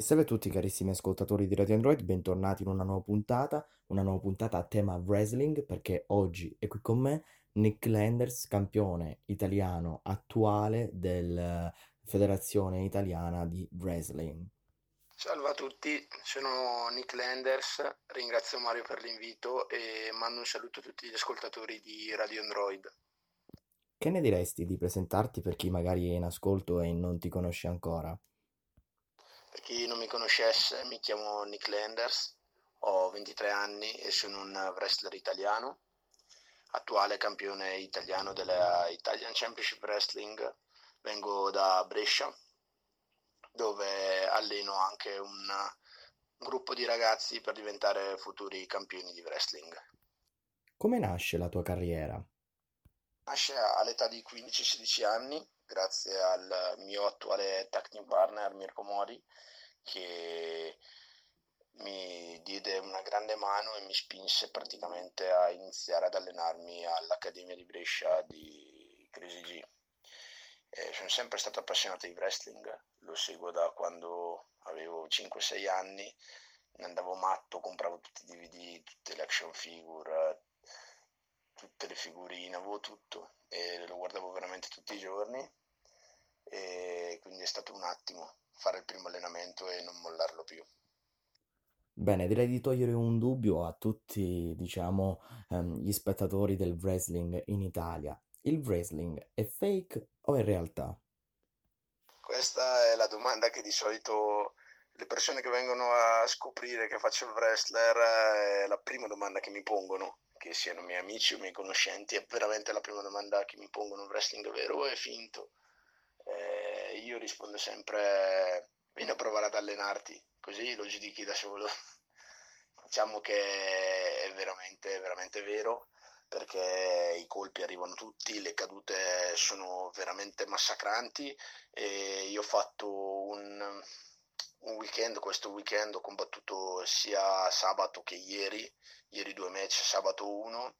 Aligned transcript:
E 0.00 0.02
salve 0.02 0.22
a 0.22 0.26
tutti 0.26 0.48
carissimi 0.48 0.92
ascoltatori 0.92 1.46
di 1.46 1.54
Radio 1.54 1.74
Android, 1.74 2.00
bentornati 2.00 2.62
in 2.62 2.70
una 2.70 2.84
nuova 2.84 3.02
puntata, 3.02 3.68
una 3.88 4.00
nuova 4.00 4.18
puntata 4.18 4.56
a 4.56 4.64
tema 4.64 4.96
wrestling 4.96 5.62
perché 5.66 6.04
oggi 6.06 6.56
è 6.58 6.68
qui 6.68 6.80
con 6.80 7.00
me 7.00 7.22
Nick 7.56 7.84
Landers, 7.84 8.48
campione 8.48 9.20
italiano 9.26 10.00
attuale 10.04 10.88
della 10.94 11.70
Federazione 12.02 12.82
Italiana 12.82 13.44
di 13.44 13.68
Wrestling. 13.78 14.42
Salve 15.14 15.48
a 15.50 15.52
tutti, 15.52 16.08
sono 16.22 16.88
Nick 16.94 17.12
Landers, 17.12 17.82
ringrazio 18.06 18.58
Mario 18.58 18.84
per 18.88 19.02
l'invito 19.02 19.68
e 19.68 20.08
mando 20.18 20.38
un 20.38 20.46
saluto 20.46 20.80
a 20.80 20.82
tutti 20.82 21.08
gli 21.08 21.14
ascoltatori 21.14 21.78
di 21.82 22.14
Radio 22.16 22.40
Android. 22.40 22.90
Che 23.98 24.08
ne 24.08 24.22
diresti 24.22 24.64
di 24.64 24.78
presentarti 24.78 25.42
per 25.42 25.56
chi 25.56 25.68
magari 25.68 26.08
è 26.08 26.14
in 26.14 26.24
ascolto 26.24 26.80
e 26.80 26.90
non 26.90 27.18
ti 27.18 27.28
conosce 27.28 27.68
ancora? 27.68 28.18
Per 29.50 29.60
chi 29.62 29.86
non 29.86 29.98
mi 29.98 30.06
conoscesse, 30.06 30.84
mi 30.84 31.00
chiamo 31.00 31.42
Nick 31.42 31.66
Landers, 31.66 32.36
ho 32.78 33.10
23 33.10 33.50
anni 33.50 33.92
e 33.94 34.12
sono 34.12 34.40
un 34.40 34.72
wrestler 34.76 35.12
italiano, 35.14 35.80
attuale 36.70 37.16
campione 37.16 37.76
italiano 37.78 38.32
della 38.32 38.88
Italian 38.88 39.32
Championship 39.34 39.82
Wrestling. 39.82 40.56
Vengo 41.00 41.50
da 41.50 41.84
Brescia, 41.88 42.32
dove 43.50 44.28
alleno 44.28 44.74
anche 44.74 45.18
un 45.18 45.48
gruppo 46.36 46.72
di 46.72 46.84
ragazzi 46.84 47.40
per 47.40 47.54
diventare 47.54 48.16
futuri 48.18 48.66
campioni 48.66 49.12
di 49.12 49.20
wrestling. 49.22 49.74
Come 50.76 50.98
nasce 50.98 51.36
la 51.36 51.48
tua 51.48 51.62
carriera? 51.62 52.22
Nasce 53.24 53.54
all'età 53.56 54.08
di 54.08 54.24
15-16 54.26 55.04
anni 55.04 55.48
grazie 55.70 56.20
al 56.20 56.74
mio 56.78 57.06
attuale 57.06 57.68
tag 57.70 58.04
partner 58.04 58.52
Mirko 58.54 58.82
Mori 58.82 59.22
che 59.84 60.76
mi 61.74 62.42
diede 62.42 62.78
una 62.78 63.00
grande 63.02 63.36
mano 63.36 63.76
e 63.76 63.82
mi 63.82 63.94
spinse 63.94 64.50
praticamente 64.50 65.30
a 65.30 65.48
iniziare 65.50 66.06
ad 66.06 66.14
allenarmi 66.14 66.84
all'Accademia 66.84 67.54
di 67.54 67.64
Brescia 67.64 68.20
di 68.22 69.08
Crazy 69.12 69.40
G. 69.42 69.62
Eh, 70.70 70.92
sono 70.92 71.08
sempre 71.08 71.38
stato 71.38 71.60
appassionato 71.60 72.08
di 72.08 72.14
wrestling, 72.14 72.84
lo 72.98 73.14
seguo 73.14 73.52
da 73.52 73.70
quando 73.70 74.48
avevo 74.64 75.06
5-6 75.06 75.68
anni, 75.68 76.12
ne 76.72 76.84
andavo 76.84 77.14
matto, 77.14 77.60
compravo 77.60 78.00
tutti 78.00 78.22
i 78.24 78.26
DVD, 78.26 78.82
tutte 78.82 79.14
le 79.14 79.22
action 79.22 79.52
figure, 79.52 80.42
tutte 81.60 81.86
le 81.88 81.94
figurine, 81.94 82.56
avevo 82.56 82.80
tutto 82.80 83.34
e 83.48 83.86
lo 83.86 83.96
guardavo 83.96 84.32
veramente 84.32 84.68
tutti 84.68 84.94
i 84.94 84.98
giorni 84.98 85.46
e 86.44 87.18
quindi 87.20 87.42
è 87.42 87.46
stato 87.46 87.74
un 87.74 87.82
attimo 87.82 88.36
fare 88.52 88.78
il 88.78 88.84
primo 88.84 89.08
allenamento 89.08 89.68
e 89.68 89.82
non 89.82 90.00
mollarlo 90.00 90.42
più. 90.44 90.64
Bene, 91.92 92.26
direi 92.26 92.46
di 92.46 92.60
togliere 92.60 92.92
un 92.92 93.18
dubbio 93.18 93.66
a 93.66 93.74
tutti, 93.74 94.54
diciamo, 94.56 95.20
ehm, 95.50 95.80
gli 95.80 95.92
spettatori 95.92 96.56
del 96.56 96.78
wrestling 96.80 97.42
in 97.46 97.60
Italia. 97.60 98.18
Il 98.42 98.60
wrestling 98.60 99.28
è 99.34 99.44
fake 99.44 100.08
o 100.22 100.36
è 100.36 100.42
realtà? 100.42 100.98
Questa 102.22 102.90
è 102.90 102.96
la 102.96 103.06
domanda 103.06 103.50
che 103.50 103.60
di 103.60 103.70
solito 103.70 104.54
le 104.92 105.04
persone 105.04 105.42
che 105.42 105.50
vengono 105.50 105.92
a 105.92 106.26
scoprire 106.26 106.88
che 106.88 106.98
faccio 106.98 107.26
il 107.26 107.32
wrestler 107.32 107.96
è 107.96 108.66
la 108.66 108.78
prima 108.78 109.06
domanda 109.06 109.40
che 109.40 109.50
mi 109.50 109.62
pongono 109.62 110.20
che 110.40 110.54
siano 110.54 110.80
miei 110.80 111.00
amici 111.00 111.34
o 111.34 111.38
miei 111.38 111.52
conoscenti, 111.52 112.16
è 112.16 112.24
veramente 112.26 112.72
la 112.72 112.80
prima 112.80 113.02
domanda 113.02 113.44
che 113.44 113.58
mi 113.58 113.68
pongono, 113.68 114.04
wrestling 114.04 114.50
vero 114.50 114.78
o 114.78 114.86
è 114.86 114.96
finto? 114.96 115.50
Eh, 116.24 117.00
io 117.04 117.18
rispondo 117.18 117.58
sempre, 117.58 118.70
vieni 118.94 119.10
a 119.10 119.16
provare 119.16 119.46
ad 119.46 119.54
allenarti, 119.54 120.18
così 120.40 120.74
lo 120.76 120.86
giudichi 120.86 121.24
da 121.24 121.34
solo. 121.34 121.68
diciamo 122.84 123.20
che 123.20 124.24
è 124.24 124.32
veramente, 124.32 124.98
veramente 124.98 125.42
vero, 125.42 125.88
perché 126.26 127.18
i 127.18 127.26
colpi 127.26 127.62
arrivano 127.62 127.92
tutti, 127.92 128.40
le 128.40 128.54
cadute 128.54 129.36
sono 129.36 129.90
veramente 129.94 130.46
massacranti 130.46 131.36
e 131.70 132.28
io 132.30 132.40
ho 132.40 132.44
fatto 132.44 132.88
un, 132.88 133.78
un 134.60 134.76
weekend, 134.76 135.18
questo 135.18 135.50
weekend 135.50 135.94
ho 135.94 136.00
combattuto 136.00 136.84
sia 136.84 137.50
sabato 137.50 138.02
che 138.02 138.16
ieri, 138.16 138.70
ieri 139.10 139.32
due 139.32 139.48
match, 139.48 139.82
sabato 139.82 140.28
uno 140.28 140.76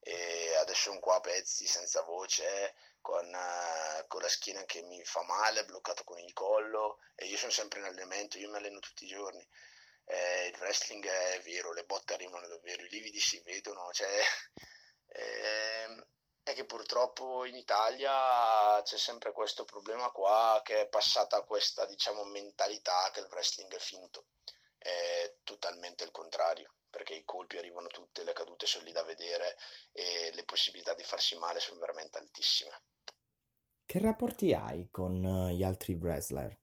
e 0.00 0.54
adesso 0.56 0.90
sono 0.90 1.00
qua 1.00 1.16
a 1.16 1.20
pezzi 1.20 1.66
senza 1.66 2.02
voce 2.02 2.74
con, 3.00 3.26
uh, 3.26 4.06
con, 4.06 4.20
la 4.20 4.28
schiena 4.28 4.64
che 4.64 4.82
mi 4.82 5.02
fa 5.04 5.22
male, 5.22 5.64
bloccato 5.64 6.04
con 6.04 6.18
il 6.18 6.32
collo 6.32 6.98
e 7.14 7.26
io 7.26 7.36
sono 7.36 7.52
sempre 7.52 7.80
in 7.80 7.86
allenamento, 7.86 8.38
io 8.38 8.50
mi 8.50 8.56
alleno 8.56 8.78
tutti 8.80 9.04
i 9.04 9.08
giorni. 9.08 9.46
Eh, 10.06 10.48
il 10.48 10.56
wrestling 10.60 11.06
è 11.06 11.40
vero, 11.42 11.72
le 11.72 11.84
botte 11.84 12.12
arrivano 12.12 12.46
davvero, 12.46 12.84
i 12.84 12.88
lividi 12.88 13.20
si 13.20 13.40
vedono, 13.40 13.90
cioè, 13.92 14.20
eh, 15.08 16.06
è 16.44 16.52
che 16.52 16.64
purtroppo 16.64 17.44
in 17.46 17.56
Italia 17.56 18.80
c'è 18.82 18.98
sempre 18.98 19.32
questo 19.32 19.64
problema 19.64 20.10
qua 20.10 20.60
che 20.62 20.82
è 20.82 20.88
passata 20.88 21.42
questa 21.42 21.86
diciamo 21.86 22.22
mentalità 22.24 23.10
che 23.12 23.20
il 23.20 23.28
wrestling 23.30 23.74
è 23.74 23.78
finto 23.78 24.26
è 24.76 25.36
totalmente 25.42 26.04
il 26.04 26.10
contrario 26.10 26.74
perché 26.90 27.14
i 27.14 27.24
colpi 27.24 27.56
arrivano 27.56 27.88
tutte, 27.88 28.22
le 28.22 28.34
cadute 28.34 28.66
sono 28.66 28.84
lì 28.84 28.92
da 28.92 29.02
vedere 29.02 29.56
e 29.90 30.30
le 30.32 30.44
possibilità 30.44 30.94
di 30.94 31.02
farsi 31.02 31.36
male 31.36 31.58
sono 31.58 31.80
veramente 31.80 32.18
altissime. 32.18 32.82
Che 33.84 33.98
rapporti 33.98 34.54
hai 34.54 34.88
con 34.92 35.24
eh, 35.24 35.54
gli 35.54 35.64
altri 35.64 35.94
wrestler? 35.94 36.56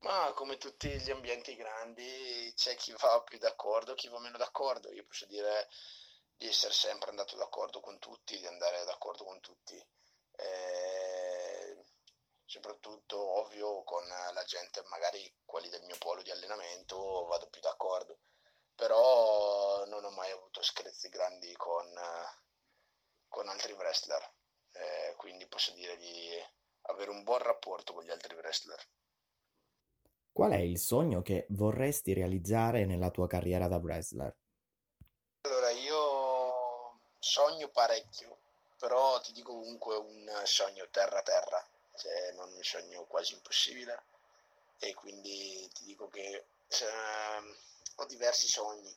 Ma 0.00 0.32
come 0.34 0.58
tutti 0.58 0.88
gli 0.88 1.10
ambienti 1.10 1.56
grandi 1.56 2.52
c'è 2.54 2.74
chi 2.74 2.94
va 2.98 3.22
più 3.22 3.38
d'accordo, 3.38 3.94
chi 3.94 4.08
va 4.08 4.18
meno 4.18 4.36
d'accordo. 4.36 4.92
Io 4.92 5.04
posso 5.04 5.24
dire 5.24 5.68
di 6.36 6.46
essere 6.46 6.72
sempre 6.72 7.10
andato 7.10 7.36
d'accordo 7.36 7.80
con 7.80 7.98
tutti, 7.98 8.38
di 8.38 8.46
andare 8.46 8.79
tutti. 9.40 9.76
Eh, 10.36 11.84
soprattutto 12.44 13.18
ovvio 13.40 13.82
con 13.84 14.06
la 14.06 14.44
gente, 14.44 14.82
magari 14.88 15.32
quelli 15.44 15.68
del 15.68 15.82
mio 15.84 15.96
polo 15.98 16.22
di 16.22 16.30
allenamento, 16.30 17.26
vado 17.26 17.48
più 17.48 17.60
d'accordo. 17.60 18.18
Però 18.74 19.84
non 19.86 20.04
ho 20.04 20.10
mai 20.10 20.30
avuto 20.30 20.62
screzi 20.62 21.08
grandi 21.08 21.52
con, 21.54 21.86
con 23.28 23.48
altri 23.48 23.72
wrestler, 23.72 24.32
eh, 24.72 25.14
quindi 25.16 25.46
posso 25.46 25.72
dire 25.72 25.96
di 25.96 26.30
avere 26.82 27.10
un 27.10 27.22
buon 27.22 27.38
rapporto 27.38 27.92
con 27.92 28.04
gli 28.04 28.10
altri 28.10 28.34
wrestler. 28.34 28.82
Qual 30.32 30.52
è 30.52 30.58
il 30.58 30.78
sogno 30.78 31.22
che 31.22 31.46
vorresti 31.50 32.14
realizzare 32.14 32.86
nella 32.86 33.10
tua 33.10 33.26
carriera 33.26 33.68
da 33.68 33.76
wrestler? 33.76 34.34
Allora, 35.42 35.70
io 35.70 37.00
sogno 37.18 37.68
parecchio, 37.68 38.39
però 38.80 39.20
ti 39.20 39.32
dico 39.32 39.52
comunque 39.52 39.94
un 39.96 40.40
sogno 40.44 40.88
terra-terra, 40.90 41.62
cioè 41.96 42.32
non 42.32 42.50
un 42.50 42.62
sogno 42.62 43.04
quasi 43.04 43.34
impossibile. 43.34 44.04
E 44.78 44.94
quindi 44.94 45.68
ti 45.74 45.84
dico 45.84 46.08
che 46.08 46.46
eh, 46.68 47.56
ho 47.96 48.04
diversi 48.06 48.48
sogni, 48.48 48.90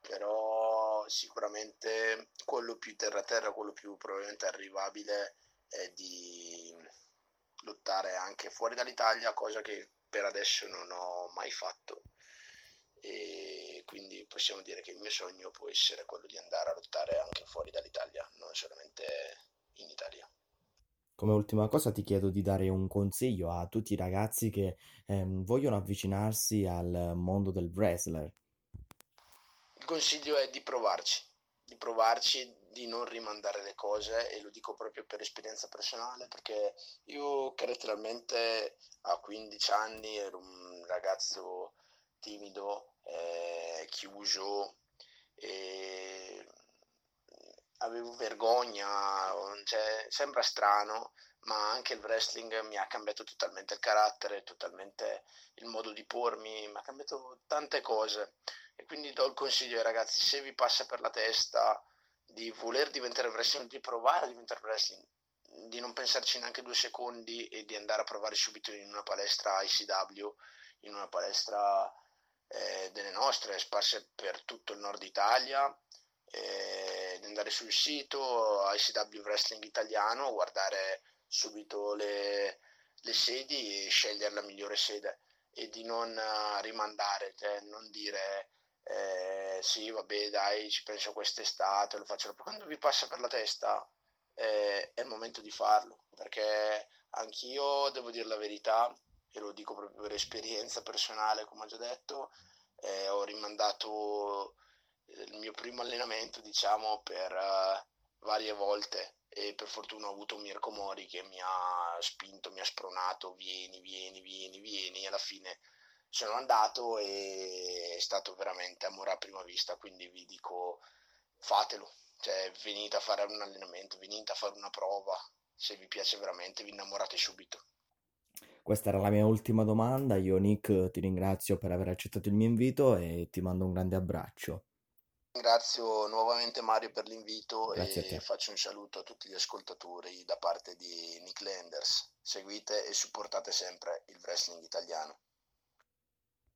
però 0.00 1.06
sicuramente 1.06 2.28
quello 2.46 2.76
più 2.76 2.96
terra-terra, 2.96 3.52
quello 3.52 3.72
più 3.72 3.98
probabilmente 3.98 4.46
arrivabile 4.46 5.34
è 5.68 5.90
di 5.90 6.74
lottare 7.64 8.16
anche 8.16 8.48
fuori 8.48 8.74
dall'Italia, 8.74 9.34
cosa 9.34 9.60
che 9.60 9.90
per 10.08 10.24
adesso 10.24 10.66
non 10.66 10.90
ho 10.90 11.28
mai 11.34 11.50
fatto. 11.50 12.04
E 13.02 13.82
quindi 13.86 14.24
possiamo 14.26 14.62
dire 14.62 14.82
che 14.82 14.92
il 14.92 14.98
mio 14.98 15.10
sogno 15.10 15.50
può 15.50 15.68
essere 15.68 16.04
quello 16.04 16.26
di 16.26 16.36
andare 16.38 16.70
a 16.70 16.74
lottare 16.74 17.18
anche 17.18 17.44
fuori 17.46 17.70
dall'Italia, 17.70 18.28
non 18.34 18.54
solamente 18.54 19.38
in 19.74 19.88
Italia. 19.88 20.28
Come 21.20 21.34
ultima 21.34 21.68
cosa 21.68 21.92
ti 21.92 22.02
chiedo 22.02 22.30
di 22.30 22.40
dare 22.40 22.70
un 22.70 22.88
consiglio 22.88 23.50
a 23.50 23.66
tutti 23.66 23.92
i 23.92 23.96
ragazzi 23.96 24.48
che 24.48 24.78
ehm, 25.04 25.44
vogliono 25.44 25.76
avvicinarsi 25.76 26.64
al 26.64 27.12
mondo 27.14 27.50
del 27.50 27.70
wrestler. 27.74 28.32
Il 29.76 29.84
consiglio 29.84 30.38
è 30.38 30.48
di 30.48 30.62
provarci, 30.62 31.22
di 31.62 31.76
provarci, 31.76 32.50
di 32.70 32.86
non 32.86 33.04
rimandare 33.04 33.62
le 33.62 33.74
cose 33.74 34.30
e 34.30 34.40
lo 34.40 34.48
dico 34.48 34.72
proprio 34.72 35.04
per 35.04 35.20
esperienza 35.20 35.68
personale 35.68 36.26
perché 36.26 36.72
io 37.12 37.52
caratterialmente 37.52 38.78
a 39.02 39.18
15 39.18 39.72
anni 39.72 40.16
ero 40.16 40.38
un 40.38 40.86
ragazzo 40.86 41.74
timido, 42.18 42.94
eh, 43.02 43.86
chiuso 43.90 44.76
e 45.34 46.29
avevo 47.82 48.14
vergogna, 48.16 49.32
cioè, 49.64 50.06
sembra 50.08 50.42
strano, 50.42 51.12
ma 51.40 51.70
anche 51.70 51.94
il 51.94 52.00
wrestling 52.00 52.60
mi 52.62 52.76
ha 52.76 52.86
cambiato 52.86 53.24
totalmente 53.24 53.74
il 53.74 53.80
carattere, 53.80 54.42
totalmente 54.42 55.24
il 55.54 55.66
modo 55.66 55.92
di 55.92 56.04
pormi, 56.04 56.68
mi 56.68 56.76
ha 56.76 56.82
cambiato 56.82 57.40
tante 57.46 57.80
cose. 57.80 58.34
E 58.76 58.84
quindi 58.86 59.12
do 59.12 59.26
il 59.26 59.34
consiglio 59.34 59.76
ai 59.76 59.82
ragazzi 59.82 60.20
se 60.20 60.40
vi 60.40 60.54
passa 60.54 60.86
per 60.86 61.00
la 61.00 61.10
testa 61.10 61.82
di 62.24 62.50
voler 62.52 62.90
diventare 62.90 63.28
wrestling, 63.28 63.68
di 63.68 63.80
provare 63.80 64.26
a 64.26 64.28
diventare 64.28 64.60
wrestling, 64.62 65.04
di 65.68 65.80
non 65.80 65.92
pensarci 65.92 66.38
neanche 66.38 66.62
due 66.62 66.74
secondi 66.74 67.46
e 67.48 67.64
di 67.64 67.76
andare 67.76 68.02
a 68.02 68.04
provare 68.04 68.34
subito 68.34 68.72
in 68.72 68.88
una 68.88 69.02
palestra 69.02 69.60
ICW 69.62 70.34
in 70.80 70.94
una 70.94 71.08
palestra 71.08 71.92
eh, 72.48 72.90
delle 72.92 73.10
nostre, 73.10 73.58
sparse 73.58 74.10
per 74.14 74.42
tutto 74.42 74.72
il 74.72 74.78
nord 74.78 75.02
Italia, 75.02 75.74
eh, 76.24 76.69
andare 77.50 77.52
sul 77.52 77.72
sito 77.72 78.62
ICW 78.72 79.20
Wrestling 79.22 79.64
Italiano, 79.64 80.32
guardare 80.32 81.02
subito 81.26 81.94
le, 81.94 82.60
le 83.00 83.12
sedi 83.12 83.86
e 83.86 83.90
scegliere 83.90 84.34
la 84.34 84.42
migliore 84.42 84.76
sede 84.76 85.20
e 85.52 85.68
di 85.68 85.84
non 85.84 86.10
uh, 86.10 86.60
rimandare, 86.62 87.34
cioè 87.36 87.60
non 87.62 87.90
dire 87.90 88.50
eh, 88.84 89.58
sì 89.62 89.90
vabbè 89.90 90.30
dai 90.30 90.70
ci 90.70 90.82
penso 90.84 91.12
quest'estate, 91.12 91.98
lo 91.98 92.04
faccio. 92.04 92.34
Quando 92.34 92.66
vi 92.66 92.78
passa 92.78 93.08
per 93.08 93.20
la 93.20 93.28
testa 93.28 93.86
eh, 94.34 94.92
è 94.94 95.00
il 95.00 95.06
momento 95.06 95.40
di 95.40 95.50
farlo 95.50 96.06
perché 96.14 96.88
anch'io 97.10 97.90
devo 97.90 98.10
dire 98.10 98.26
la 98.26 98.36
verità 98.36 98.92
e 99.32 99.40
lo 99.40 99.52
dico 99.52 99.74
proprio 99.74 100.02
per 100.02 100.12
esperienza 100.12 100.82
personale 100.82 101.44
come 101.44 101.64
ho 101.64 101.66
già 101.66 101.76
detto 101.76 102.30
eh, 102.82 103.08
ho 103.08 103.24
rimandato 103.24 104.54
il 105.16 105.38
mio 105.38 105.52
primo 105.52 105.82
allenamento 105.82 106.40
diciamo 106.40 107.00
per 107.02 107.32
uh, 107.32 108.24
varie 108.26 108.52
volte. 108.52 109.14
E 109.32 109.54
per 109.54 109.68
fortuna 109.68 110.08
ho 110.08 110.10
avuto 110.10 110.38
Mirko 110.38 110.72
Mori 110.72 111.06
che 111.06 111.22
mi 111.22 111.38
ha 111.40 111.96
spinto, 112.00 112.50
mi 112.50 112.58
ha 112.58 112.64
spronato, 112.64 113.34
vieni, 113.34 113.80
vieni, 113.80 114.20
vieni, 114.20 114.58
vieni, 114.58 115.04
e 115.04 115.06
alla 115.06 115.18
fine 115.18 115.60
sono 116.08 116.32
andato 116.32 116.98
e 116.98 117.94
è 117.96 118.00
stato 118.00 118.34
veramente 118.34 118.86
amore 118.86 119.12
a 119.12 119.16
prima 119.16 119.44
vista, 119.44 119.76
quindi 119.76 120.08
vi 120.08 120.24
dico 120.24 120.80
fatelo, 121.38 121.88
cioè 122.18 122.50
venite 122.64 122.96
a 122.96 123.00
fare 123.00 123.22
un 123.22 123.40
allenamento, 123.40 123.98
venite 123.98 124.32
a 124.32 124.34
fare 124.34 124.56
una 124.56 124.70
prova, 124.70 125.16
se 125.54 125.76
vi 125.76 125.86
piace 125.86 126.18
veramente 126.18 126.64
vi 126.64 126.70
innamorate 126.70 127.16
subito. 127.16 127.66
Questa 128.64 128.88
era 128.88 128.98
la 128.98 129.10
mia 129.10 129.26
ultima 129.26 129.62
domanda, 129.62 130.16
io 130.16 130.38
Nick 130.38 130.90
ti 130.90 130.98
ringrazio 130.98 131.56
per 131.56 131.70
aver 131.70 131.88
accettato 131.88 132.28
il 132.28 132.34
mio 132.34 132.48
invito 132.48 132.96
e 132.96 133.28
ti 133.30 133.40
mando 133.40 133.64
un 133.64 133.72
grande 133.72 133.94
abbraccio. 133.94 134.64
Ringrazio 135.32 136.08
nuovamente 136.08 136.60
Mario 136.60 136.90
per 136.90 137.06
l'invito 137.06 137.66
Grazie 137.66 138.08
e 138.08 138.20
faccio 138.20 138.50
un 138.50 138.56
saluto 138.56 138.98
a 138.98 139.02
tutti 139.04 139.28
gli 139.28 139.34
ascoltatori 139.34 140.24
da 140.24 140.36
parte 140.36 140.74
di 140.74 141.20
Nick 141.20 141.40
Lenders. 141.42 142.10
Seguite 142.20 142.84
e 142.84 142.92
supportate 142.92 143.52
sempre 143.52 144.02
il 144.06 144.18
wrestling 144.22 144.64
italiano. 144.64 145.18